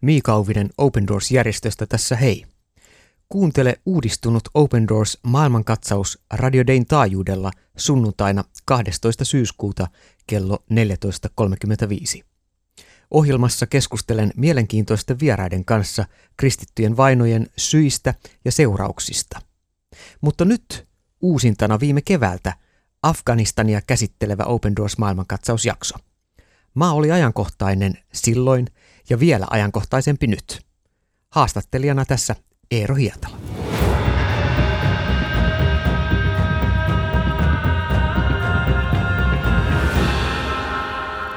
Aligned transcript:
Miika 0.00 0.32
Auvinen 0.32 0.70
Open 0.78 1.06
Doors-järjestöstä 1.06 1.86
tässä 1.86 2.16
hei. 2.16 2.44
Kuuntele 3.28 3.80
uudistunut 3.86 4.42
Open 4.54 4.88
Doors 4.88 5.18
maailmankatsaus 5.22 6.18
Radio 6.32 6.66
Dayn 6.66 6.86
taajuudella 6.86 7.50
sunnuntaina 7.76 8.44
12. 8.64 9.24
syyskuuta 9.24 9.86
kello 10.26 10.58
14.35. 12.18 12.24
Ohjelmassa 13.10 13.66
keskustelen 13.66 14.32
mielenkiintoisten 14.36 15.20
vieraiden 15.20 15.64
kanssa 15.64 16.04
kristittyjen 16.36 16.96
vainojen 16.96 17.46
syistä 17.56 18.14
ja 18.44 18.52
seurauksista. 18.52 19.40
Mutta 20.20 20.44
nyt 20.44 20.86
uusintana 21.20 21.80
viime 21.80 22.02
keväältä 22.02 22.52
Afganistania 23.02 23.80
käsittelevä 23.86 24.44
Open 24.44 24.76
Doors 24.76 24.98
maailmankatsausjakso. 24.98 26.07
Maa 26.78 26.92
oli 26.92 27.10
ajankohtainen 27.10 27.94
silloin 28.12 28.66
ja 29.10 29.20
vielä 29.20 29.46
ajankohtaisempi 29.50 30.26
nyt. 30.26 30.66
Haastattelijana 31.30 32.04
tässä 32.04 32.36
Eero 32.70 32.94
Hietala. 32.94 33.36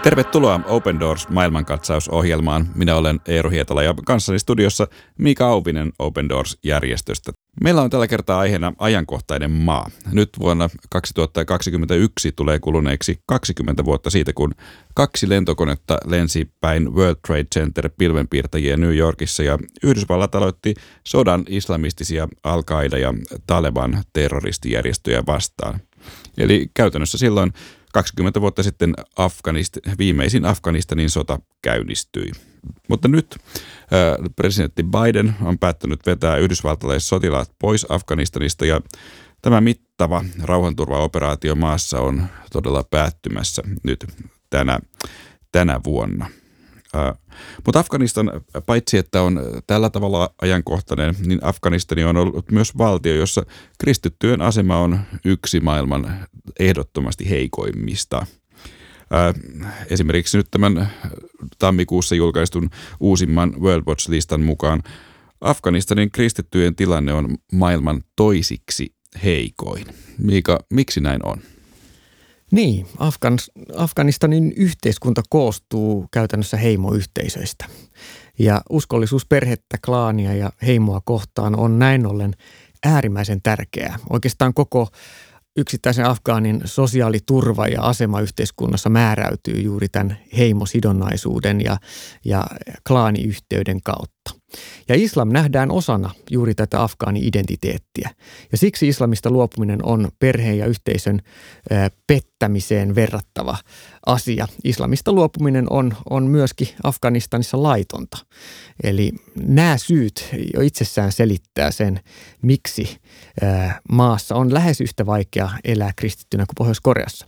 Tervetuloa 0.03 0.59
Open 0.65 0.99
Doors 0.99 1.29
maailmankatsausohjelmaan. 1.29 2.67
Minä 2.75 2.95
olen 2.95 3.19
Eero 3.27 3.49
Hietala 3.49 3.83
ja 3.83 3.93
kanssani 4.05 4.39
studiossa 4.39 4.87
Miika 5.17 5.47
Auvinen 5.47 5.91
Open 5.99 6.29
Doors-järjestöstä. 6.29 7.31
Meillä 7.63 7.81
on 7.81 7.89
tällä 7.89 8.07
kertaa 8.07 8.39
aiheena 8.39 8.73
ajankohtainen 8.77 9.51
maa. 9.51 9.89
Nyt 10.11 10.29
vuonna 10.39 10.69
2021 10.89 12.31
tulee 12.31 12.59
kuluneeksi 12.59 13.19
20 13.27 13.85
vuotta 13.85 14.09
siitä, 14.09 14.33
kun 14.33 14.51
kaksi 14.93 15.29
lentokonetta 15.29 15.97
lensi 16.05 16.51
päin 16.61 16.93
World 16.95 17.19
Trade 17.27 17.47
Center 17.55 17.89
pilvenpiirtäjiä 17.97 18.77
New 18.77 18.95
Yorkissa 18.95 19.43
ja 19.43 19.57
Yhdysvallat 19.83 20.35
aloitti 20.35 20.73
sodan 21.07 21.45
islamistisia 21.49 22.27
al 22.43 22.63
ja 23.01 23.13
Taleban 23.47 24.03
terroristijärjestöjä 24.13 25.23
vastaan. 25.27 25.79
Eli 26.37 26.71
käytännössä 26.73 27.17
silloin 27.17 27.53
20 27.93 28.41
vuotta 28.41 28.63
sitten 28.63 28.93
Afganist, 29.15 29.77
viimeisin 29.97 30.45
Afganistanin 30.45 31.09
sota 31.09 31.39
käynnistyi. 31.61 32.31
Mutta 32.87 33.07
nyt 33.07 33.37
presidentti 34.35 34.83
Biden 34.83 35.35
on 35.41 35.59
päättänyt 35.59 35.99
vetää 36.05 36.37
yhdysvaltalaiset 36.37 37.07
sotilaat 37.07 37.51
pois 37.59 37.85
Afganistanista 37.89 38.65
ja 38.65 38.81
tämä 39.41 39.61
mittava 39.61 40.25
rauhanturvaoperaatio 40.43 41.55
maassa 41.55 41.99
on 41.99 42.27
todella 42.51 42.83
päättymässä 42.91 43.61
nyt 43.83 44.05
tänä, 44.49 44.79
tänä 45.51 45.79
vuonna. 45.85 46.29
Mutta 47.65 47.79
Afganistan, 47.79 48.31
paitsi 48.65 48.97
että 48.97 49.21
on 49.21 49.41
tällä 49.67 49.89
tavalla 49.89 50.33
ajankohtainen, 50.41 51.15
niin 51.25 51.39
Afganistani 51.41 52.03
on 52.03 52.17
ollut 52.17 52.51
myös 52.51 52.77
valtio, 52.77 53.15
jossa 53.15 53.45
kristittyjen 53.79 54.41
asema 54.41 54.77
on 54.77 54.99
yksi 55.25 55.59
maailman 55.59 56.27
ehdottomasti 56.59 57.29
heikoimmista. 57.29 58.25
Esimerkiksi 59.89 60.37
nyt 60.37 60.47
tämän 60.51 60.91
tammikuussa 61.59 62.15
julkaistun 62.15 62.69
uusimman 62.99 63.53
World 63.61 63.83
Watch-listan 63.87 64.41
mukaan 64.41 64.83
Afganistanin 65.41 66.11
kristittyjen 66.11 66.75
tilanne 66.75 67.13
on 67.13 67.37
maailman 67.51 68.01
toisiksi 68.15 68.95
heikoin. 69.23 69.85
Miika, 70.17 70.59
miksi 70.69 71.01
näin 71.01 71.25
on? 71.25 71.37
Niin, 72.51 72.87
Afgan, 72.97 73.37
Afganistanin 73.75 74.53
yhteiskunta 74.55 75.21
koostuu 75.29 76.05
käytännössä 76.13 76.57
heimoyhteisöistä. 76.57 77.65
Ja 78.39 78.61
uskollisuus 78.69 79.25
perhettä, 79.25 79.77
klaania 79.85 80.33
ja 80.33 80.51
heimoa 80.65 81.01
kohtaan 81.05 81.59
on 81.59 81.79
näin 81.79 82.05
ollen 82.05 82.33
äärimmäisen 82.85 83.41
tärkeää. 83.41 83.99
Oikeastaan 84.09 84.53
koko 84.53 84.87
yksittäisen 85.57 86.05
Afgaanin 86.05 86.61
sosiaaliturva 86.65 87.67
ja 87.67 87.81
asema 87.81 88.21
yhteiskunnassa 88.21 88.89
määräytyy 88.89 89.61
juuri 89.61 89.89
tämän 89.89 90.17
heimosidonnaisuuden 90.37 91.61
ja, 91.61 91.77
ja 92.25 92.43
klaaniyhteyden 92.87 93.81
kautta. 93.81 94.40
Ja 94.89 94.95
islam 94.95 95.29
nähdään 95.29 95.71
osana 95.71 96.09
juuri 96.29 96.55
tätä 96.55 96.83
afgaani-identiteettiä. 96.83 98.09
Ja 98.51 98.57
siksi 98.57 98.87
islamista 98.87 99.29
luopuminen 99.29 99.85
on 99.85 100.09
perheen 100.19 100.57
ja 100.57 100.65
yhteisön 100.65 101.19
pettämiseen 102.07 102.95
verrattava 102.95 103.57
asia. 104.05 104.47
Islamista 104.63 105.13
luopuminen 105.13 105.65
on, 105.69 105.93
on 106.09 106.23
myöskin 106.23 106.67
Afganistanissa 106.83 107.63
laitonta. 107.63 108.17
Eli 108.83 109.11
nämä 109.45 109.77
syyt 109.77 110.29
jo 110.53 110.61
itsessään 110.61 111.11
selittää 111.11 111.71
sen, 111.71 111.99
miksi 112.41 112.97
maassa 113.91 114.35
on 114.35 114.53
lähes 114.53 114.81
yhtä 114.81 115.05
vaikea 115.05 115.49
elää 115.63 115.91
kristittynä 115.95 116.45
kuin 116.45 116.55
Pohjois-Koreassa. 116.57 117.27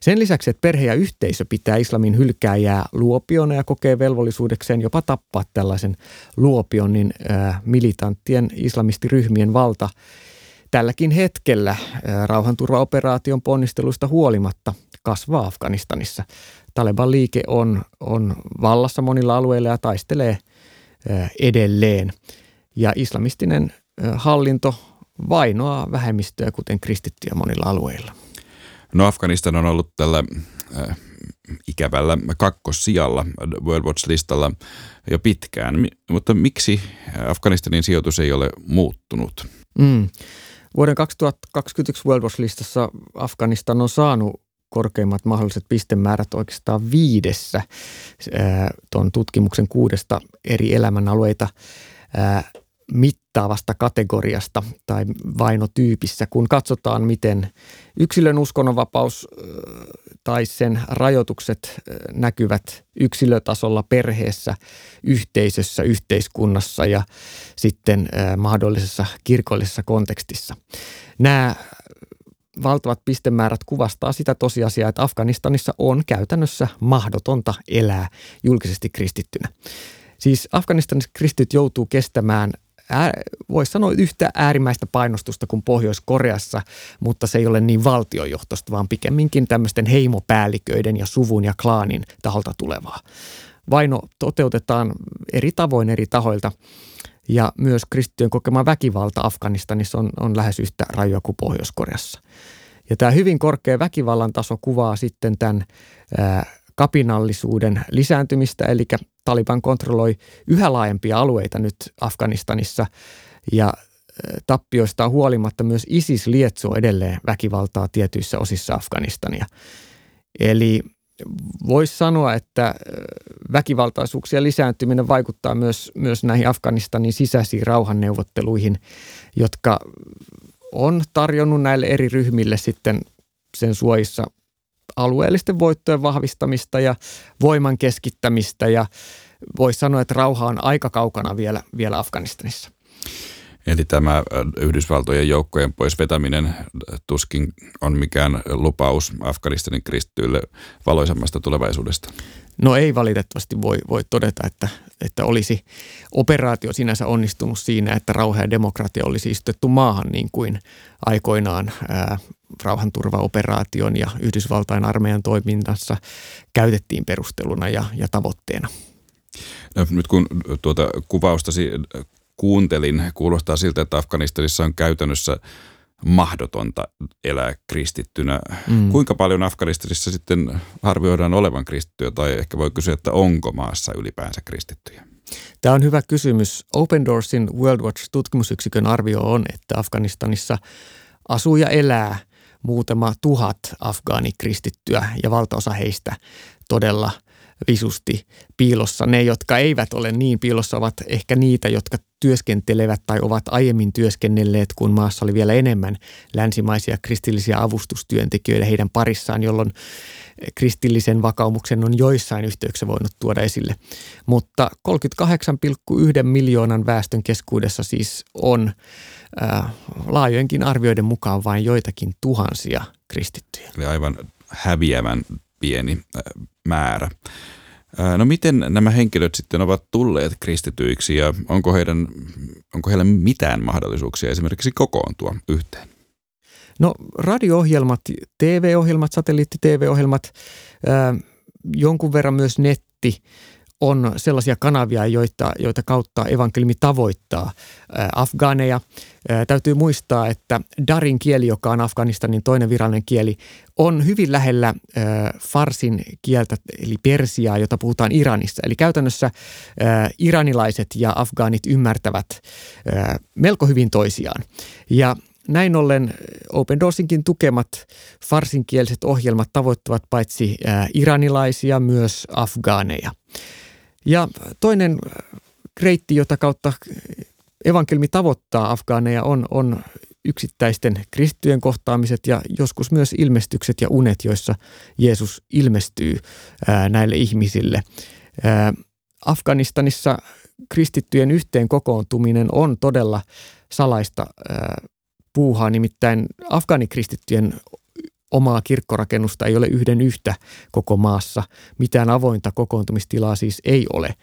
Sen 0.00 0.18
lisäksi, 0.18 0.50
että 0.50 0.60
perhe 0.60 0.84
ja 0.84 0.94
yhteisö 0.94 1.44
pitää 1.48 1.76
islamin 1.76 2.16
hylkääjää 2.16 2.84
luopiona 2.92 3.54
ja 3.54 3.64
kokee 3.64 3.98
velvollisuudekseen 3.98 4.80
jopa 4.80 5.02
tappaa 5.02 5.44
tällaisen 5.54 5.96
luopion, 6.60 6.92
niin 6.92 7.12
militanttien 7.64 8.48
islamistiryhmien 8.54 9.52
valta 9.52 9.88
tälläkin 10.70 11.10
hetkellä 11.10 11.76
rauhanturvaoperaation 12.26 13.42
ponnisteluista 13.42 14.08
huolimatta 14.08 14.74
kasvaa 15.02 15.46
Afganistanissa. 15.46 16.24
Taleban 16.74 17.10
liike 17.10 17.42
on, 17.46 17.82
on 18.00 18.36
vallassa 18.60 19.02
monilla 19.02 19.36
alueilla 19.36 19.68
ja 19.68 19.78
taistelee 19.78 20.38
edelleen. 21.40 22.10
Ja 22.76 22.92
islamistinen 22.96 23.72
hallinto 24.14 24.74
vainoaa 25.28 25.90
vähemmistöä, 25.90 26.50
kuten 26.50 26.80
kristittyjä 26.80 27.34
monilla 27.34 27.70
alueilla. 27.70 28.12
No 28.94 29.06
Afganistan 29.06 29.56
on 29.56 29.66
ollut 29.66 29.92
tällä 29.96 30.24
ikävällä 31.68 32.18
kakkossijalla 32.38 33.26
World 33.64 33.84
Watch-listalla 33.84 34.52
jo 35.10 35.18
pitkään, 35.18 35.86
mutta 36.10 36.34
miksi 36.34 36.80
Afganistanin 37.28 37.82
sijoitus 37.82 38.18
ei 38.18 38.32
ole 38.32 38.50
muuttunut? 38.66 39.46
Mm. 39.78 40.08
Vuoden 40.76 40.94
2021 40.94 42.08
World 42.08 42.22
Watch-listassa 42.22 42.88
Afganistan 43.14 43.80
on 43.80 43.88
saanut 43.88 44.42
korkeimmat 44.68 45.24
mahdolliset 45.24 45.64
pistemäärät 45.68 46.34
oikeastaan 46.34 46.90
viidessä 46.90 47.62
tuon 48.92 49.12
tutkimuksen 49.12 49.68
kuudesta 49.68 50.20
eri 50.44 50.74
elämänalueita. 50.74 51.48
Mittaavasta 52.92 53.74
kategoriasta 53.74 54.62
tai 54.86 55.04
vainotyypissä, 55.38 56.26
kun 56.30 56.48
katsotaan, 56.48 57.02
miten 57.02 57.52
yksilön 58.00 58.38
uskonnonvapaus 58.38 59.28
tai 60.24 60.46
sen 60.46 60.80
rajoitukset 60.88 61.80
näkyvät 62.12 62.84
yksilötasolla 63.00 63.82
perheessä, 63.82 64.54
yhteisössä, 65.04 65.82
yhteiskunnassa 65.82 66.86
ja 66.86 67.02
sitten 67.56 68.08
mahdollisessa 68.36 69.06
kirkollisessa 69.24 69.82
kontekstissa. 69.82 70.56
Nämä 71.18 71.54
valtavat 72.62 73.00
pistemäärät 73.04 73.64
kuvastaa 73.66 74.12
sitä 74.12 74.34
tosiasiaa, 74.34 74.88
että 74.88 75.02
Afganistanissa 75.02 75.74
on 75.78 76.02
käytännössä 76.06 76.68
mahdotonta 76.80 77.54
elää 77.68 78.08
julkisesti 78.44 78.90
kristittynä. 78.90 79.48
Siis 80.18 80.48
Afganistanissa 80.52 81.10
kristit 81.12 81.52
joutuu 81.52 81.86
kestämään 81.86 82.52
voisi 83.50 83.72
sanoa 83.72 83.92
yhtä 83.92 84.30
äärimmäistä 84.34 84.86
painostusta 84.86 85.46
kuin 85.46 85.62
Pohjois-Koreassa, 85.62 86.62
mutta 87.00 87.26
se 87.26 87.38
ei 87.38 87.46
ole 87.46 87.60
niin 87.60 87.84
valtiojohtoista, 87.84 88.72
vaan 88.72 88.88
pikemminkin 88.88 89.46
tämmöisten 89.46 89.86
heimopäälliköiden 89.86 90.96
ja 90.96 91.06
suvun 91.06 91.44
ja 91.44 91.52
klaanin 91.62 92.02
taholta 92.22 92.52
tulevaa. 92.58 93.00
Vaino 93.70 94.00
toteutetaan 94.18 94.92
eri 95.32 95.52
tavoin 95.52 95.90
eri 95.90 96.06
tahoilta 96.06 96.52
ja 97.28 97.52
myös 97.58 97.82
kristittyjen 97.90 98.30
kokema 98.30 98.64
väkivalta 98.64 99.20
Afganistanissa 99.24 99.98
on, 99.98 100.10
on 100.20 100.36
lähes 100.36 100.60
yhtä 100.60 100.84
rajua 100.88 101.20
kuin 101.22 101.36
Pohjois-Koreassa. 101.40 102.20
Ja 102.90 102.96
tämä 102.96 103.10
hyvin 103.10 103.38
korkea 103.38 103.78
väkivallan 103.78 104.32
taso 104.32 104.58
kuvaa 104.60 104.96
sitten 104.96 105.38
tämän 105.38 105.64
ää, 106.18 106.46
kapinallisuuden 106.80 107.84
lisääntymistä, 107.90 108.64
eli 108.64 108.84
Taliban 109.24 109.62
kontrolloi 109.62 110.16
yhä 110.46 110.72
laajempia 110.72 111.18
alueita 111.18 111.58
nyt 111.58 111.76
Afganistanissa 112.00 112.86
ja 113.52 113.72
tappioista 114.46 115.08
huolimatta 115.08 115.64
myös 115.64 115.86
ISIS 115.88 116.26
lietsoo 116.26 116.74
edelleen 116.74 117.20
väkivaltaa 117.26 117.88
tietyissä 117.88 118.38
osissa 118.38 118.74
Afganistania. 118.74 119.46
Eli 120.38 120.80
voisi 121.66 121.96
sanoa, 121.96 122.34
että 122.34 122.74
väkivaltaisuuksien 123.52 124.42
lisääntyminen 124.42 125.08
vaikuttaa 125.08 125.54
myös, 125.54 125.92
myös 125.94 126.24
näihin 126.24 126.48
Afganistanin 126.48 127.12
sisäisiin 127.12 127.66
rauhanneuvotteluihin, 127.66 128.76
jotka 129.36 129.78
on 130.72 131.02
tarjonnut 131.12 131.62
näille 131.62 131.86
eri 131.86 132.08
ryhmille 132.08 132.56
sitten 132.56 133.00
sen 133.56 133.74
suojissa 133.74 134.24
alueellisten 135.04 135.58
voittojen 135.58 136.02
vahvistamista 136.02 136.80
ja 136.80 136.94
voiman 137.40 137.78
keskittämistä 137.78 138.68
ja 138.68 138.86
voisi 139.58 139.78
sanoa, 139.78 140.00
että 140.00 140.14
rauha 140.14 140.46
on 140.46 140.64
aika 140.64 140.90
kaukana 140.90 141.36
vielä, 141.36 141.62
vielä 141.76 141.98
Afganistanissa. 141.98 142.70
Eli 143.70 143.84
tämä 143.84 144.22
Yhdysvaltojen 144.60 145.28
joukkojen 145.28 145.72
pois 145.72 145.98
vetäminen 145.98 146.54
tuskin 147.06 147.52
on 147.80 147.98
mikään 147.98 148.42
lupaus 148.50 149.12
Afganistanin 149.20 149.82
kristityille 149.82 150.42
valoisemmasta 150.86 151.40
tulevaisuudesta. 151.40 152.10
No 152.62 152.76
ei 152.76 152.94
valitettavasti 152.94 153.62
voi, 153.62 153.78
voi 153.88 154.02
todeta, 154.10 154.46
että, 154.46 154.68
että 155.00 155.24
olisi 155.24 155.64
operaatio 156.12 156.72
sinänsä 156.72 157.06
onnistunut 157.06 157.58
siinä, 157.58 157.92
että 157.92 158.12
rauha 158.12 158.40
ja 158.40 158.50
demokratia 158.50 159.06
olisi 159.06 159.30
istettu 159.30 159.68
maahan 159.68 160.06
niin 160.12 160.28
kuin 160.32 160.58
aikoinaan 161.06 161.72
ää, 161.88 162.18
rauhanturvaoperaation 162.62 163.96
ja 163.96 164.10
Yhdysvaltain 164.20 164.84
armeijan 164.84 165.22
toiminnassa 165.22 165.96
käytettiin 166.52 167.04
perusteluna 167.04 167.68
ja, 167.68 167.84
ja 167.94 168.08
tavoitteena. 168.10 168.68
No, 169.76 169.86
nyt 169.90 170.06
kun 170.06 170.26
tuota 170.62 170.88
kuvaustasi 171.08 171.70
kuuntelin, 172.40 173.02
kuulostaa 173.14 173.56
siltä, 173.56 173.80
että 173.80 173.96
Afganistanissa 173.98 174.64
on 174.64 174.74
käytännössä 174.74 175.36
mahdotonta 176.06 176.88
elää 177.24 177.54
kristittynä. 177.66 178.40
Mm. 178.66 178.92
Kuinka 178.92 179.14
paljon 179.14 179.42
Afganistanissa 179.42 180.10
sitten 180.10 180.60
arvioidaan 180.82 181.34
olevan 181.34 181.64
kristittyjä 181.64 182.10
tai 182.10 182.32
ehkä 182.32 182.58
voi 182.58 182.70
kysyä, 182.70 182.94
että 182.94 183.12
onko 183.12 183.52
maassa 183.52 183.92
ylipäänsä 183.96 184.40
kristittyjä? 184.44 185.06
Tämä 185.60 185.74
on 185.74 185.82
hyvä 185.82 186.02
kysymys. 186.08 186.66
Open 186.74 187.04
Doorsin 187.04 187.50
World 187.58 187.80
Watch 187.80 188.08
tutkimusyksikön 188.12 188.86
arvio 188.86 189.20
on, 189.20 189.44
että 189.54 189.78
Afganistanissa 189.78 190.58
asuu 191.28 191.56
ja 191.56 191.68
elää 191.68 192.18
muutama 192.62 193.12
tuhat 193.20 193.58
afgaanikristittyä 193.80 195.08
ja 195.22 195.30
valtaosa 195.30 195.70
heistä 195.70 196.16
todella– 196.68 197.10
visusti 197.68 198.26
piilossa. 198.56 199.06
Ne, 199.06 199.22
jotka 199.22 199.58
eivät 199.58 199.92
ole 199.92 200.12
niin 200.12 200.38
piilossa, 200.38 200.76
ovat 200.76 200.94
ehkä 201.06 201.36
niitä, 201.36 201.68
jotka 201.68 201.96
työskentelevät 202.20 203.02
tai 203.06 203.18
ovat 203.22 203.42
aiemmin 203.50 203.92
työskennelleet, 203.92 204.68
kun 204.76 204.90
maassa 204.90 205.24
oli 205.24 205.34
vielä 205.34 205.52
enemmän 205.52 205.96
länsimaisia 206.34 206.98
kristillisiä 207.02 207.62
avustustyöntekijöitä 207.62 208.66
heidän 208.66 208.90
parissaan, 208.90 209.42
jolloin 209.42 209.70
kristillisen 210.54 211.22
vakaumuksen 211.22 211.84
on 211.84 211.98
joissain 211.98 212.44
yhteyksissä 212.44 212.86
voinut 212.86 213.12
tuoda 213.18 213.40
esille. 213.40 213.74
Mutta 214.26 214.70
38,1 214.88 216.22
miljoonan 216.22 216.86
väestön 216.86 217.22
keskuudessa 217.22 217.82
siis 217.82 218.24
on 218.34 218.72
äh, 219.42 219.62
laajojenkin 220.06 220.62
arvioiden 220.62 221.04
mukaan 221.04 221.44
vain 221.44 221.64
joitakin 221.64 222.12
tuhansia 222.20 222.84
kristittyjä. 223.08 223.70
Eli 223.76 223.84
aivan 223.84 224.16
häviävän 224.48 225.22
pieni 225.60 225.92
äh, 226.16 226.22
määrä. 226.68 227.08
No 228.18 228.24
miten 228.24 228.64
nämä 228.68 228.90
henkilöt 228.90 229.34
sitten 229.34 229.60
ovat 229.60 229.84
tulleet 229.90 230.32
kristityiksi 230.40 231.16
ja 231.16 231.34
onko, 231.48 231.74
heidän, 231.74 232.06
onko 232.74 232.90
heillä 232.90 233.04
mitään 233.04 233.64
mahdollisuuksia 233.64 234.30
esimerkiksi 234.30 234.70
kokoontua 234.72 235.34
yhteen? 235.48 235.88
No 236.78 236.94
radio-ohjelmat, 237.18 238.00
TV-ohjelmat, 238.38 239.12
satelliitti-TV-ohjelmat, 239.12 240.32
jonkun 241.76 242.12
verran 242.12 242.34
myös 242.34 242.58
netti 242.58 243.22
on 243.80 244.12
sellaisia 244.16 244.56
kanavia, 244.60 245.06
joita, 245.06 245.52
joita 245.58 245.82
kautta 245.82 246.24
evankelimi 246.24 246.72
tavoittaa 246.80 247.52
afgaaneja. 248.14 248.80
Täytyy 249.46 249.74
muistaa, 249.74 250.28
että 250.28 250.60
Darin 250.88 251.18
kieli, 251.18 251.46
joka 251.46 251.70
on 251.70 251.80
Afganistanin 251.80 252.42
toinen 252.42 252.68
virallinen 252.68 253.04
kieli, 253.06 253.36
on 253.78 254.06
hyvin 254.06 254.32
lähellä 254.32 254.74
farsin 255.40 256.02
kieltä, 256.22 256.56
eli 256.78 256.94
persiaa, 257.02 257.58
jota 257.58 257.78
puhutaan 257.78 258.12
Iranissa. 258.12 258.62
Eli 258.66 258.76
käytännössä 258.76 259.30
iranilaiset 260.18 260.88
ja 260.96 261.12
afgaanit 261.16 261.66
ymmärtävät 261.66 262.26
melko 263.34 263.66
hyvin 263.66 263.90
toisiaan. 263.90 264.44
Ja 264.90 265.16
näin 265.48 265.76
ollen 265.76 266.14
Open 266.52 266.80
Doorsinkin 266.80 267.24
tukemat 267.24 267.68
farsinkieliset 268.24 269.04
ohjelmat 269.04 269.48
tavoittavat 269.52 270.02
paitsi 270.10 270.56
iranilaisia 270.94 271.80
myös 271.80 272.26
afgaaneja. 272.36 273.10
Ja 274.06 274.28
toinen 274.60 274.98
reitti, 275.80 276.14
jota 276.14 276.36
kautta 276.36 276.72
evankelmi 277.64 278.08
tavoittaa 278.08 278.70
afgaaneja, 278.70 279.22
on, 279.22 279.46
on 279.50 279.82
yksittäisten 280.24 280.94
kristittyjen 281.10 281.60
kohtaamiset 281.60 282.26
ja 282.26 282.40
joskus 282.58 282.92
myös 282.92 283.14
ilmestykset 283.18 283.80
ja 283.80 283.88
unet, 283.90 284.24
joissa 284.24 284.54
Jeesus 284.98 285.42
ilmestyy 285.50 286.18
ää, 286.66 286.88
näille 286.88 287.16
ihmisille. 287.16 287.82
Ää, 288.42 288.72
Afganistanissa 289.26 290.18
kristittyjen 290.68 291.30
yhteen 291.30 291.68
kokoontuminen 291.68 292.48
on 292.52 292.76
todella 292.78 293.22
salaista 293.72 294.26
ää, 294.48 294.76
puuhaa, 295.32 295.70
nimittäin 295.70 296.26
afgaanikristittyjen 296.50 297.54
omaa 298.30 298.60
kirkkorakennusta 298.64 299.46
ei 299.46 299.56
ole 299.56 299.66
yhden 299.66 300.00
yhtä 300.00 300.34
koko 300.72 300.96
maassa. 300.96 301.42
Mitään 301.78 302.10
avointa 302.10 302.52
kokoontumistilaa 302.54 303.36
siis 303.36 303.60
ei 303.64 303.86
ole. 303.92 304.14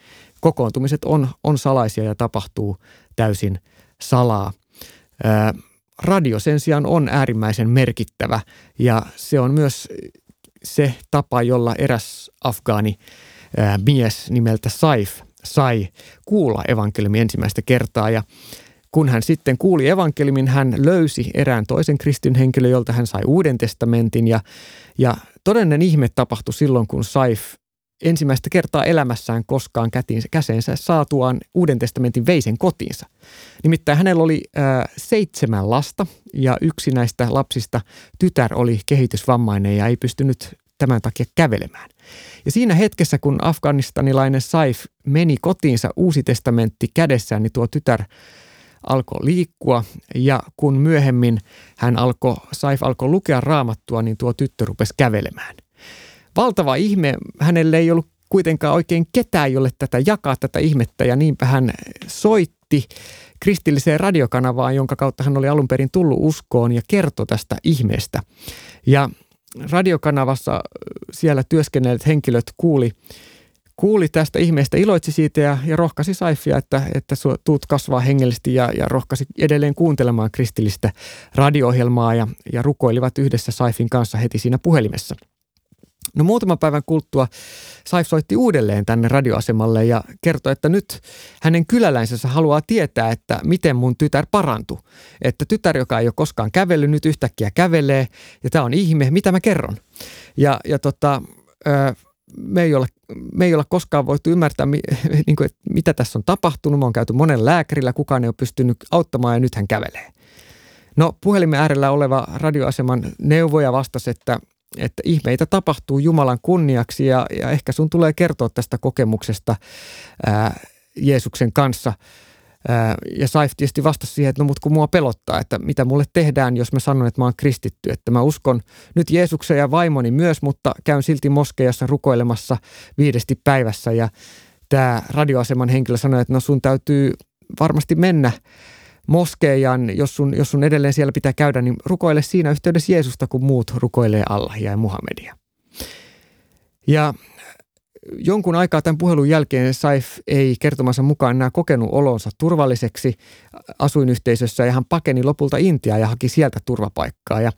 Kokoontumiset 0.42 1.06
on, 1.06 1.28
on 1.44 1.58
salaisia 1.58 2.04
ja 2.04 2.16
tapahtuu 2.16 2.78
täysin 3.16 3.60
salaa. 4.02 4.54
Ää, 5.24 5.54
radio 6.04 6.40
sen 6.40 6.60
sijaan 6.60 6.86
on 6.86 7.10
äärimmäisen 7.10 7.70
merkittävä 7.70 8.40
ja 8.80 9.02
se 9.16 9.40
on 9.40 9.54
myös 9.54 9.88
se 10.64 10.96
tapa, 11.12 11.42
jolla 11.42 11.76
eräs 11.78 12.32
afgaani 12.44 12.96
ää, 13.58 13.78
mies 13.86 14.32
nimeltä 14.32 14.70
Saif 14.70 15.22
sai 15.44 15.88
kuulla 16.26 16.64
evankeliumi 16.68 17.20
ensimmäistä 17.20 17.62
kertaa 17.66 18.10
ja 18.10 18.24
kun 18.92 19.10
hän 19.10 19.24
sitten 19.24 19.58
kuuli 19.58 19.90
evankelimin, 19.90 20.48
hän 20.48 20.74
löysi 20.78 21.32
erään 21.34 21.66
toisen 21.68 21.98
kristin 21.98 22.36
henkilön, 22.36 22.72
jolta 22.72 22.94
hän 22.94 23.08
sai 23.08 23.22
uuden 23.26 23.58
testamentin. 23.58 24.28
Ja, 24.28 24.40
ja 24.98 25.18
todellinen 25.44 25.82
ihme 25.82 26.08
tapahtui 26.16 26.54
silloin, 26.54 26.88
kun 26.88 27.04
Saif 27.04 27.42
ensimmäistä 28.04 28.50
kertaa 28.52 28.84
elämässään 28.84 29.44
koskaan 29.46 29.92
kätiinsä, 29.92 30.28
käseensä 30.32 30.76
saatuaan 30.76 31.38
uuden 31.54 31.80
testamentin 31.80 32.26
veisen 32.26 32.58
kotiinsa. 32.58 33.06
Nimittäin 33.64 33.98
hänellä 33.98 34.24
oli 34.24 34.42
äh, 34.58 34.84
seitsemän 34.98 35.70
lasta 35.70 36.08
ja 36.34 36.58
yksi 36.62 36.92
näistä 36.92 37.28
lapsista, 37.30 37.82
tytär, 38.20 38.54
oli 38.54 38.80
kehitysvammainen 38.86 39.78
ja 39.78 39.88
ei 39.88 39.98
pystynyt 39.98 40.56
tämän 40.78 41.02
takia 41.02 41.26
kävelemään. 41.36 41.90
Ja 42.46 42.52
siinä 42.52 42.76
hetkessä, 42.76 43.18
kun 43.18 43.38
afganistanilainen 43.42 44.42
Saif 44.42 44.86
meni 45.06 45.36
kotiinsa 45.42 45.90
uusi 45.96 46.24
testamentti 46.24 46.88
kädessään, 46.94 47.44
niin 47.44 47.54
tuo 47.54 47.68
tytär 47.68 48.04
alkoi 48.90 49.26
liikkua 49.26 49.84
ja 50.16 50.40
kun 50.58 50.78
myöhemmin 50.78 51.38
hän 51.78 52.00
alkoi, 52.00 52.36
Saif 52.52 52.84
alkoi 52.84 53.10
lukea 53.10 53.42
raamattua, 53.42 54.02
niin 54.02 54.18
tuo 54.18 54.34
tyttö 54.34 54.66
rupesi 54.66 54.94
kävelemään. 54.98 55.56
Valtava 56.36 56.76
ihme, 56.76 57.14
hänelle 57.40 57.78
ei 57.78 57.92
ollut 57.92 58.08
kuitenkaan 58.30 58.74
oikein 58.74 59.08
ketään, 59.12 59.54
jolle 59.54 59.70
tätä 59.80 60.00
jakaa 60.06 60.36
tätä 60.40 60.60
ihmettä 60.60 61.06
ja 61.06 61.16
niinpä 61.16 61.46
hän 61.46 61.74
soitti 62.08 62.88
kristilliseen 63.40 64.00
radiokanavaan, 64.00 64.76
jonka 64.76 64.96
kautta 64.96 65.24
hän 65.24 65.38
oli 65.38 65.50
alun 65.50 65.68
perin 65.68 65.90
tullut 65.92 66.20
uskoon 66.22 66.72
ja 66.72 66.82
kertoi 66.88 67.26
tästä 67.26 67.56
ihmeestä. 67.64 68.22
Ja 68.86 69.10
radiokanavassa 69.72 70.62
siellä 71.12 71.44
työskennelleet 71.50 72.08
henkilöt 72.08 72.46
kuuli 72.58 72.92
kuuli 73.78 74.08
tästä 74.08 74.40
ihmeestä, 74.40 74.78
iloitsi 74.78 75.12
siitä 75.12 75.42
ja, 75.42 75.58
ja 75.66 75.76
rohkasi 75.76 76.14
Saifia, 76.14 76.58
että, 76.58 76.82
että 76.96 77.16
tuut 77.44 77.66
kasvaa 77.66 78.00
hengellisesti 78.00 78.54
ja, 78.54 78.72
ja 78.78 78.86
rohkasi 78.88 79.26
edelleen 79.38 79.76
kuuntelemaan 79.76 80.32
kristillistä 80.32 80.92
radio-ohjelmaa 81.36 82.16
ja, 82.16 82.28
ja 82.54 82.62
rukoilivat 82.62 83.18
yhdessä 83.18 83.52
Saifin 83.52 83.90
kanssa 83.90 84.18
heti 84.18 84.40
siinä 84.40 84.58
puhelimessa. 84.58 85.16
No 86.16 86.24
muutaman 86.24 86.60
päivän 86.60 86.82
kuluttua 86.86 87.28
Saif 87.88 88.08
soitti 88.08 88.36
uudelleen 88.36 88.86
tänne 88.86 89.08
radioasemalle 89.08 89.86
ja 89.86 90.04
kertoi, 90.22 90.52
että 90.52 90.70
nyt 90.70 91.00
hänen 91.42 91.66
kyläläisensä 91.66 92.28
haluaa 92.28 92.62
tietää, 92.68 93.12
että 93.12 93.40
miten 93.44 93.76
mun 93.76 93.98
tytär 93.98 94.26
parantui. 94.32 94.78
Että 95.22 95.46
tytär, 95.48 95.78
joka 95.78 96.00
ei 96.00 96.08
ole 96.08 96.14
koskaan 96.16 96.52
kävellyt, 96.52 96.92
nyt 96.92 97.06
yhtäkkiä 97.06 97.52
kävelee 97.52 98.08
ja 98.44 98.50
tämä 98.50 98.66
on 98.66 98.74
ihme, 98.74 99.12
mitä 99.12 99.32
mä 99.32 99.42
kerron. 99.42 99.78
Ja, 100.38 100.60
ja 100.66 100.80
tota, 100.80 101.22
me 102.38 102.64
ei 102.64 102.76
ole, 102.76 102.88
me 103.34 103.46
ei 103.46 103.56
ole 103.56 103.64
koskaan 103.70 104.06
voitu 104.06 104.30
ymmärtää, 104.30 104.66
niin 105.28 105.36
kuin, 105.38 105.46
että 105.46 105.58
mitä 105.74 105.94
tässä 105.94 106.20
on 106.20 106.24
tapahtunut. 106.26 106.80
Me 106.80 106.86
on 106.86 106.94
käyty 106.94 107.14
monen 107.14 107.46
lääkärillä, 107.46 107.94
kukaan 107.94 108.24
ei 108.24 108.28
ole 108.28 108.36
pystynyt 108.38 108.78
auttamaan 108.92 109.36
ja 109.36 109.40
nyt 109.40 109.56
hän 109.56 109.68
kävelee. 109.68 110.12
No 110.96 111.18
puhelimen 111.22 111.60
äärellä 111.60 111.92
oleva 111.92 112.28
radioaseman 112.36 113.04
neuvoja 113.20 113.72
vastasi, 113.72 114.10
että, 114.10 114.40
että 114.78 115.02
ihmeitä 115.06 115.46
tapahtuu 115.46 116.00
Jumalan 116.00 116.40
kunniaksi 116.42 117.06
ja, 117.06 117.26
ja 117.40 117.52
ehkä 117.52 117.72
sun 117.72 117.90
tulee 117.90 118.14
kertoa 118.14 118.50
tästä 118.50 118.78
kokemuksesta 118.78 119.56
ää, 120.26 120.60
Jeesuksen 120.96 121.54
kanssa– 121.54 121.94
ja 123.20 123.28
Saif 123.28 123.52
tietysti 123.58 123.84
vastasi 123.84 124.14
siihen, 124.14 124.30
että 124.30 124.44
no 124.44 124.48
mut 124.48 124.60
kun 124.60 124.74
mua 124.74 124.88
pelottaa, 124.88 125.40
että 125.40 125.60
mitä 125.60 125.86
mulle 125.86 126.04
tehdään, 126.14 126.58
jos 126.58 126.74
mä 126.74 126.80
sanon, 126.80 127.08
että 127.08 127.22
mä 127.22 127.26
oon 127.26 127.34
kristitty. 127.38 127.90
Että 127.92 128.12
mä 128.12 128.22
uskon 128.22 128.62
nyt 128.96 129.10
Jeesuksen 129.10 129.58
ja 129.58 129.72
vaimoni 129.72 130.12
myös, 130.12 130.42
mutta 130.42 130.72
käyn 130.84 131.04
silti 131.04 131.30
moskeijassa 131.30 131.88
rukoilemassa 131.88 132.58
viidesti 132.98 133.42
päivässä. 133.44 133.92
Ja 133.92 134.10
tämä 134.70 135.02
radioaseman 135.10 135.70
henkilö 135.70 135.98
sanoi, 135.98 136.22
että 136.22 136.34
no 136.34 136.40
sun 136.40 136.62
täytyy 136.62 137.14
varmasti 137.60 137.96
mennä 137.96 138.32
moskeijan, 139.08 139.98
jos 139.98 140.16
sun, 140.16 140.38
jos 140.38 140.52
sun 140.52 140.64
edelleen 140.64 140.94
siellä 140.94 141.12
pitää 141.12 141.34
käydä, 141.34 141.62
niin 141.62 141.76
rukoile 141.86 142.22
siinä 142.22 142.52
yhteydessä 142.52 142.92
Jeesusta, 142.92 143.28
kun 143.28 143.44
muut 143.44 143.72
rukoilee 143.76 144.24
Allahia 144.30 144.72
ja 144.72 144.78
Muhammedia. 144.78 145.38
Ja 146.88 147.14
jonkun 148.18 148.56
aikaa 148.56 148.82
tämän 148.82 148.98
puhelun 148.98 149.30
jälkeen 149.30 149.74
Saif 149.74 150.08
ei 150.28 150.56
kertomansa 150.60 151.04
mukaan 151.04 151.36
enää 151.36 151.50
kokenut 151.54 151.90
olonsa 151.92 152.30
turvalliseksi 152.38 153.14
asuinyhteisössä 153.80 154.66
ja 154.66 154.72
hän 154.72 154.86
pakeni 154.86 155.24
lopulta 155.24 155.58
Intiaa 155.58 155.98
ja 155.98 156.08
haki 156.08 156.30
sieltä 156.30 156.60
turvapaikkaa. 156.66 157.42
Ja 157.42 157.52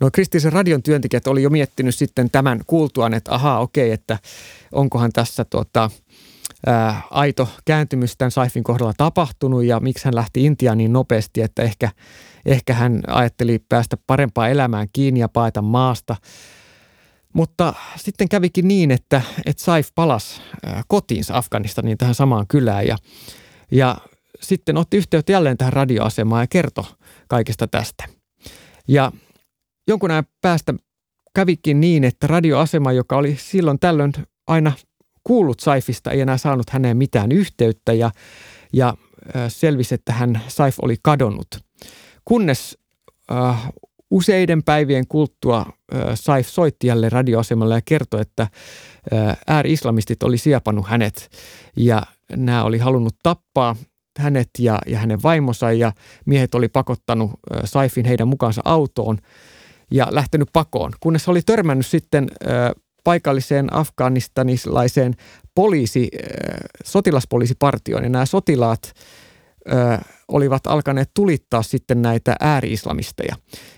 No 0.00 0.10
kristillisen 0.12 0.52
radion 0.52 0.82
työntekijät 0.82 1.26
oli 1.26 1.42
jo 1.42 1.50
miettinyt 1.50 1.94
sitten 1.94 2.30
tämän 2.30 2.60
kuultuaan, 2.66 3.14
että 3.14 3.34
ahaa 3.34 3.60
okei, 3.60 3.90
että 3.90 4.18
onkohan 4.72 5.12
tässä 5.12 5.44
tuota, 5.44 5.90
ää, 6.66 7.00
aito 7.10 7.48
kääntymys 7.64 8.16
tämän 8.16 8.30
Saifin 8.30 8.64
kohdalla 8.64 8.92
tapahtunut 8.96 9.64
ja 9.64 9.80
miksi 9.80 10.04
hän 10.04 10.14
lähti 10.14 10.44
Intiaan 10.44 10.78
niin 10.78 10.92
nopeasti, 10.92 11.40
että 11.40 11.62
ehkä, 11.62 11.90
ehkä 12.46 12.74
hän 12.74 13.00
ajatteli 13.06 13.58
päästä 13.68 13.96
parempaan 14.06 14.50
elämään 14.50 14.88
kiinni 14.92 15.20
ja 15.20 15.28
paeta 15.28 15.62
maasta. 15.62 16.16
Mutta 17.34 17.74
sitten 17.96 18.28
kävikin 18.28 18.68
niin, 18.68 18.90
että, 18.90 19.22
että 19.46 19.62
Saif 19.62 19.88
palasi 19.94 20.40
kotiinsa 20.88 21.36
Afganistaniin 21.36 21.98
tähän 21.98 22.14
samaan 22.14 22.46
kylään 22.46 22.86
ja, 22.86 22.96
ja 23.70 23.96
sitten 24.40 24.76
otti 24.76 24.96
yhteyttä 24.96 25.32
jälleen 25.32 25.58
tähän 25.58 25.72
radioasemaan 25.72 26.42
ja 26.42 26.46
kertoi 26.46 26.84
kaikesta 27.28 27.66
tästä. 27.66 28.04
Ja 28.88 29.12
jonkun 29.88 30.10
ajan 30.10 30.24
päästä 30.40 30.74
kävikin 31.34 31.80
niin, 31.80 32.04
että 32.04 32.26
radioasema, 32.26 32.92
joka 32.92 33.16
oli 33.16 33.36
silloin 33.40 33.78
tällöin 33.78 34.12
aina 34.46 34.72
kuullut 35.24 35.60
Saifista, 35.60 36.10
ei 36.10 36.20
enää 36.20 36.36
saanut 36.36 36.70
häneen 36.70 36.96
mitään 36.96 37.32
yhteyttä 37.32 37.92
ja, 37.92 38.10
ja 38.72 38.94
selvisi, 39.48 39.94
että 39.94 40.12
hän 40.12 40.40
Saif 40.48 40.76
oli 40.82 40.96
kadonnut. 41.02 41.48
Kunnes 42.24 42.78
äh, 43.32 43.68
useiden 44.14 44.62
päivien 44.62 45.06
kulttua 45.08 45.66
Saif 46.14 46.48
soitti 46.48 46.86
jälleen 46.86 47.12
radioasemalle 47.12 47.74
ja 47.74 47.80
kertoi, 47.84 48.20
että 48.20 48.48
ääri-islamistit 49.46 50.22
oli 50.22 50.38
siepannut 50.38 50.88
hänet 50.88 51.30
ja 51.76 52.02
nämä 52.36 52.64
oli 52.64 52.78
halunnut 52.78 53.16
tappaa 53.22 53.76
hänet 54.18 54.50
ja, 54.58 54.78
ja 54.86 54.98
hänen 54.98 55.22
vaimonsa 55.22 55.72
ja 55.72 55.92
miehet 56.26 56.54
oli 56.54 56.68
pakottanut 56.68 57.30
Saifin 57.64 58.04
heidän 58.04 58.28
mukaansa 58.28 58.62
autoon– 58.64 59.18
ja 59.90 60.06
lähtenyt 60.10 60.48
pakoon, 60.52 60.92
kunnes 61.00 61.28
oli 61.28 61.42
törmännyt 61.42 61.86
sitten 61.86 62.28
paikalliseen 63.04 63.76
afganistanilaiseen 63.76 65.14
poliisi, 65.54 66.08
sotilaspoliisipartioon. 66.84 68.02
Ja 68.02 68.08
nämä 68.08 68.26
sotilaat 68.26 68.92
olivat 70.28 70.66
alkaneet 70.66 71.10
tulittaa 71.14 71.62
sitten 71.62 72.02
näitä 72.02 72.36
ääri-islamisteja. 72.40 73.36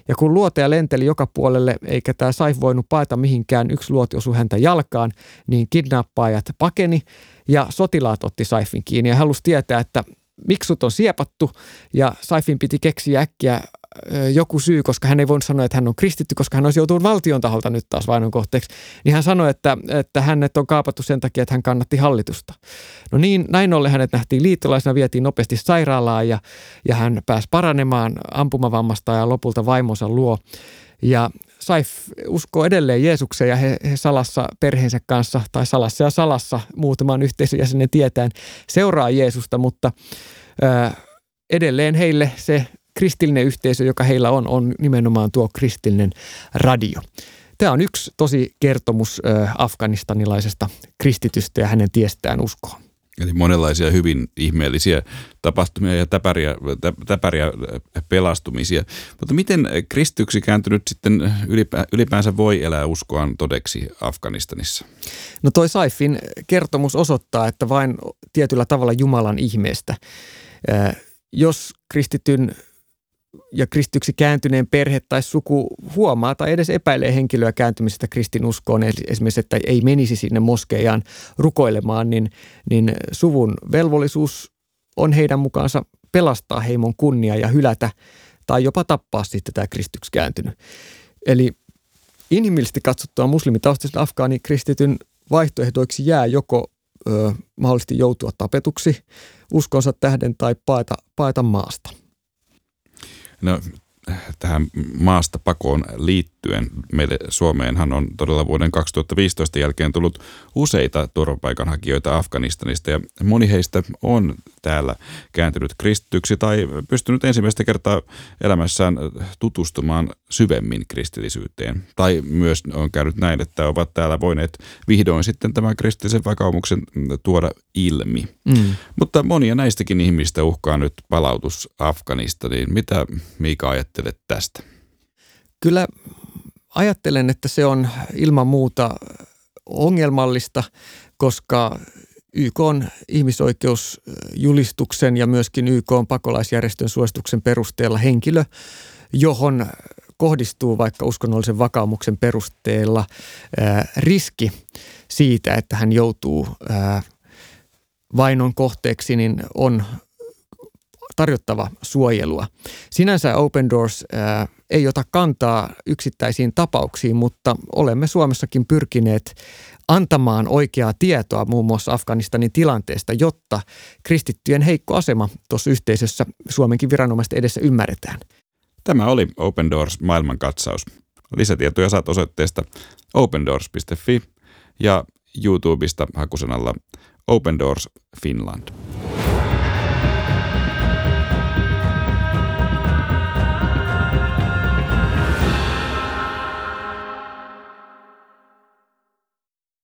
Ja 0.08 0.14
kun 0.14 0.34
luoteja 0.34 0.70
lenteli 0.70 1.04
joka 1.04 1.26
puolelle, 1.26 1.76
eikä 1.86 2.14
tämä 2.14 2.32
Saif 2.32 2.60
voinut 2.60 2.86
paeta 2.88 3.16
mihinkään, 3.16 3.70
yksi 3.70 3.92
luoti 3.92 4.16
osui 4.16 4.36
häntä 4.36 4.56
jalkaan, 4.56 5.12
niin 5.46 5.66
kidnappaajat 5.70 6.44
pakeni 6.58 7.00
ja 7.48 7.66
sotilaat 7.70 8.24
otti 8.24 8.44
Saifin 8.44 8.82
kiinni 8.84 9.08
ja 9.08 9.16
halusi 9.16 9.40
tietää, 9.42 9.80
että 9.80 10.04
miksi 10.48 10.66
sut 10.66 10.82
on 10.82 10.90
siepattu 10.90 11.50
ja 11.94 12.12
Saifin 12.20 12.58
piti 12.58 12.78
keksiä 12.78 13.20
äkkiä 13.20 13.60
joku 14.34 14.58
syy, 14.58 14.82
koska 14.82 15.08
hän 15.08 15.20
ei 15.20 15.28
voinut 15.28 15.44
sanoa, 15.44 15.64
että 15.64 15.76
hän 15.76 15.88
on 15.88 15.94
kristitty, 15.94 16.34
koska 16.34 16.56
hän 16.56 16.64
olisi 16.64 16.78
joutunut 16.78 17.02
valtion 17.02 17.40
taholta 17.40 17.70
nyt 17.70 17.86
taas 17.90 18.06
vainon 18.06 18.30
kohteeksi, 18.30 18.70
niin 19.04 19.14
hän 19.14 19.22
sanoi, 19.22 19.50
että, 19.50 19.76
että 19.88 20.20
hänet 20.20 20.56
on 20.56 20.66
kaapattu 20.66 21.02
sen 21.02 21.20
takia, 21.20 21.42
että 21.42 21.54
hän 21.54 21.62
kannatti 21.62 21.96
hallitusta. 21.96 22.54
No 23.12 23.18
niin, 23.18 23.44
näin 23.48 23.74
ollen 23.74 23.90
hänet 23.90 24.12
nähtiin 24.12 24.42
liittolaisena, 24.42 24.94
vietiin 24.94 25.24
nopeasti 25.24 25.56
sairaalaan 25.56 26.28
ja, 26.28 26.38
ja 26.88 26.94
hän 26.94 27.20
pääsi 27.26 27.48
paranemaan 27.50 28.12
ampumavammasta 28.34 29.12
ja 29.12 29.28
lopulta 29.28 29.66
vaimonsa 29.66 30.08
luo. 30.08 30.38
Ja 31.02 31.30
Saif 31.66 31.88
uskoo 32.28 32.64
edelleen 32.64 33.04
Jeesukseen 33.04 33.48
ja 33.48 33.56
he, 33.56 33.76
he 33.84 33.96
salassa 33.96 34.48
perheensä 34.60 34.98
kanssa 35.06 35.40
tai 35.52 35.66
salassa 35.66 36.04
ja 36.04 36.10
salassa 36.10 36.60
muutaman 36.76 37.22
yhteisön 37.22 37.58
jäsenen 37.58 37.90
tietään 37.90 38.30
seuraa 38.68 39.10
Jeesusta, 39.10 39.58
mutta 39.58 39.92
ö, 40.62 40.90
edelleen 41.50 41.94
heille 41.94 42.32
se 42.36 42.66
kristillinen 42.94 43.44
yhteisö, 43.44 43.84
joka 43.84 44.04
heillä 44.04 44.30
on, 44.30 44.48
on 44.48 44.74
nimenomaan 44.80 45.30
tuo 45.32 45.48
kristillinen 45.54 46.10
radio. 46.54 47.00
Tämä 47.58 47.72
on 47.72 47.80
yksi 47.80 48.10
tosi 48.16 48.54
kertomus 48.60 49.22
afganistanilaisesta 49.58 50.68
kristitystä 50.98 51.60
ja 51.60 51.66
hänen 51.66 51.90
tiestään 51.90 52.40
uskoon. 52.40 52.85
Eli 53.20 53.32
monenlaisia 53.32 53.90
hyvin 53.90 54.28
ihmeellisiä 54.36 55.02
tapahtumia 55.42 55.94
ja 55.94 56.06
täpäriä, 56.06 56.54
täpäriä 57.06 57.52
pelastumisia. 58.08 58.84
Mutta 59.20 59.34
miten 59.34 59.68
kristyksi 59.88 60.40
kääntynyt 60.40 60.82
sitten 60.88 61.34
ylipäänsä 61.92 62.36
voi 62.36 62.64
elää 62.64 62.86
uskoaan 62.86 63.36
todeksi 63.36 63.88
Afganistanissa? 64.00 64.84
No 65.42 65.50
toi 65.50 65.68
Saifin 65.68 66.18
kertomus 66.46 66.96
osoittaa, 66.96 67.48
että 67.48 67.68
vain 67.68 67.94
tietyllä 68.32 68.64
tavalla 68.64 68.92
Jumalan 68.92 69.38
ihmeestä. 69.38 69.94
Jos 71.32 71.72
kristityn 71.92 72.56
ja 73.52 73.66
kristyksi 73.66 74.12
kääntyneen 74.12 74.66
perhe 74.66 75.00
tai 75.08 75.22
suku 75.22 75.68
huomaa 75.96 76.34
tai 76.34 76.52
edes 76.52 76.70
epäilee 76.70 77.14
henkilöä 77.14 77.52
kääntymisestä 77.52 78.08
kristinuskoon, 78.08 78.82
esimerkiksi 78.82 79.40
että 79.40 79.58
ei 79.66 79.80
menisi 79.80 80.16
sinne 80.16 80.40
moskeijaan 80.40 81.02
rukoilemaan, 81.38 82.10
niin, 82.10 82.30
niin 82.70 82.92
suvun 83.12 83.54
velvollisuus 83.72 84.52
on 84.96 85.12
heidän 85.12 85.38
mukaansa 85.38 85.82
pelastaa 86.12 86.60
heimon 86.60 86.94
kunnia 86.96 87.36
ja 87.36 87.48
hylätä 87.48 87.90
tai 88.46 88.64
jopa 88.64 88.84
tappaa 88.84 89.24
sitten 89.24 89.54
tämä 89.54 89.66
kristyksi 89.66 90.10
kääntynyt. 90.12 90.58
Eli 91.26 91.52
inhimillisesti 92.30 92.80
katsottua 92.80 93.26
muslimitaustaisen 93.26 94.00
afgaani 94.00 94.38
kristityn 94.38 94.96
vaihtoehdoiksi 95.30 96.06
jää 96.06 96.26
joko 96.26 96.70
ö, 97.08 97.32
mahdollisesti 97.60 97.98
joutua 97.98 98.30
tapetuksi 98.38 98.96
uskonsa 99.52 99.92
tähden 99.92 100.34
tai 100.38 100.54
paeta, 100.66 100.94
paeta 101.16 101.42
maasta– 101.42 101.90
No, 103.46 103.60
tähän 104.38 104.66
maasta 104.98 105.38
pakoon 105.38 105.84
liittyen 105.96 106.35
meille 106.92 107.16
Suomeenhan 107.28 107.92
on 107.92 108.08
todella 108.16 108.46
vuoden 108.46 108.70
2015 108.70 109.58
jälkeen 109.58 109.92
tullut 109.92 110.18
useita 110.54 111.08
turvapaikanhakijoita 111.14 112.16
Afganistanista 112.16 112.90
ja 112.90 113.00
moni 113.24 113.50
heistä 113.50 113.82
on 114.02 114.34
täällä 114.62 114.94
kääntynyt 115.32 115.74
kristityksi 115.78 116.36
tai 116.36 116.68
pystynyt 116.88 117.24
ensimmäistä 117.24 117.64
kertaa 117.64 118.02
elämässään 118.40 118.98
tutustumaan 119.38 120.08
syvemmin 120.30 120.84
kristillisyyteen. 120.88 121.86
Tai 121.96 122.22
myös 122.28 122.62
on 122.72 122.90
käynyt 122.90 123.16
näin, 123.16 123.40
että 123.40 123.68
ovat 123.68 123.94
täällä 123.94 124.20
voineet 124.20 124.58
vihdoin 124.88 125.24
sitten 125.24 125.54
tämän 125.54 125.76
kristillisen 125.76 126.24
vakaumuksen 126.24 126.82
tuoda 127.22 127.50
ilmi. 127.74 128.28
Mm. 128.44 128.74
Mutta 129.00 129.22
monia 129.22 129.54
näistäkin 129.54 130.00
ihmistä 130.00 130.44
uhkaa 130.44 130.78
nyt 130.78 130.92
palautus 131.08 131.68
Afganistaniin. 131.78 132.72
Mitä 132.72 133.06
Miika 133.38 133.70
ajattelet 133.70 134.20
tästä? 134.28 134.62
Kyllä 135.60 135.86
ajattelen, 136.76 137.30
että 137.30 137.48
se 137.48 137.66
on 137.66 137.88
ilman 138.14 138.46
muuta 138.46 138.90
ongelmallista, 139.66 140.62
koska 141.16 141.78
YK 142.32 142.60
on 142.60 142.88
ihmisoikeusjulistuksen 143.08 145.16
ja 145.16 145.26
myöskin 145.26 145.68
YK 145.68 145.92
on 145.92 146.06
pakolaisjärjestön 146.06 146.88
suosituksen 146.88 147.42
perusteella 147.42 147.98
henkilö, 147.98 148.44
johon 149.12 149.66
kohdistuu 150.16 150.78
vaikka 150.78 151.06
uskonnollisen 151.06 151.58
vakaumuksen 151.58 152.18
perusteella 152.18 153.06
riski 153.96 154.52
siitä, 155.08 155.54
että 155.54 155.76
hän 155.76 155.92
joutuu 155.92 156.48
vainon 158.16 158.54
kohteeksi, 158.54 159.16
niin 159.16 159.42
on 159.54 159.84
tarjottava 161.16 161.70
suojelua. 161.82 162.46
Sinänsä 162.90 163.36
Open 163.36 163.70
Doors 163.70 164.04
ää, 164.12 164.46
ei 164.70 164.88
ota 164.88 165.02
kantaa 165.10 165.72
yksittäisiin 165.86 166.52
tapauksiin, 166.54 167.16
mutta 167.16 167.56
olemme 167.76 168.06
Suomessakin 168.06 168.66
pyrkineet 168.66 169.34
antamaan 169.88 170.48
oikeaa 170.48 170.92
tietoa 170.98 171.44
muun 171.44 171.66
muassa 171.66 171.92
Afganistanin 171.92 172.52
tilanteesta, 172.52 173.12
jotta 173.12 173.60
kristittyjen 174.02 174.62
heikko 174.62 174.94
asema 174.94 175.28
tuossa 175.48 175.70
yhteisössä 175.70 176.26
Suomenkin 176.48 176.90
viranomaisten 176.90 177.38
edessä 177.38 177.60
ymmärretään. 177.60 178.20
Tämä 178.84 179.06
oli 179.06 179.28
Open 179.36 179.70
Doors 179.70 180.00
maailmankatsaus. 180.00 180.84
Lisätietoja 181.36 181.88
saat 181.88 182.08
osoitteesta 182.08 182.62
opendoors.fi 183.14 184.22
ja 184.80 185.04
YouTubesta 185.44 186.06
hakusanalla 186.14 186.74
Open 187.28 187.58
Doors 187.58 187.88
Finland. 188.22 188.68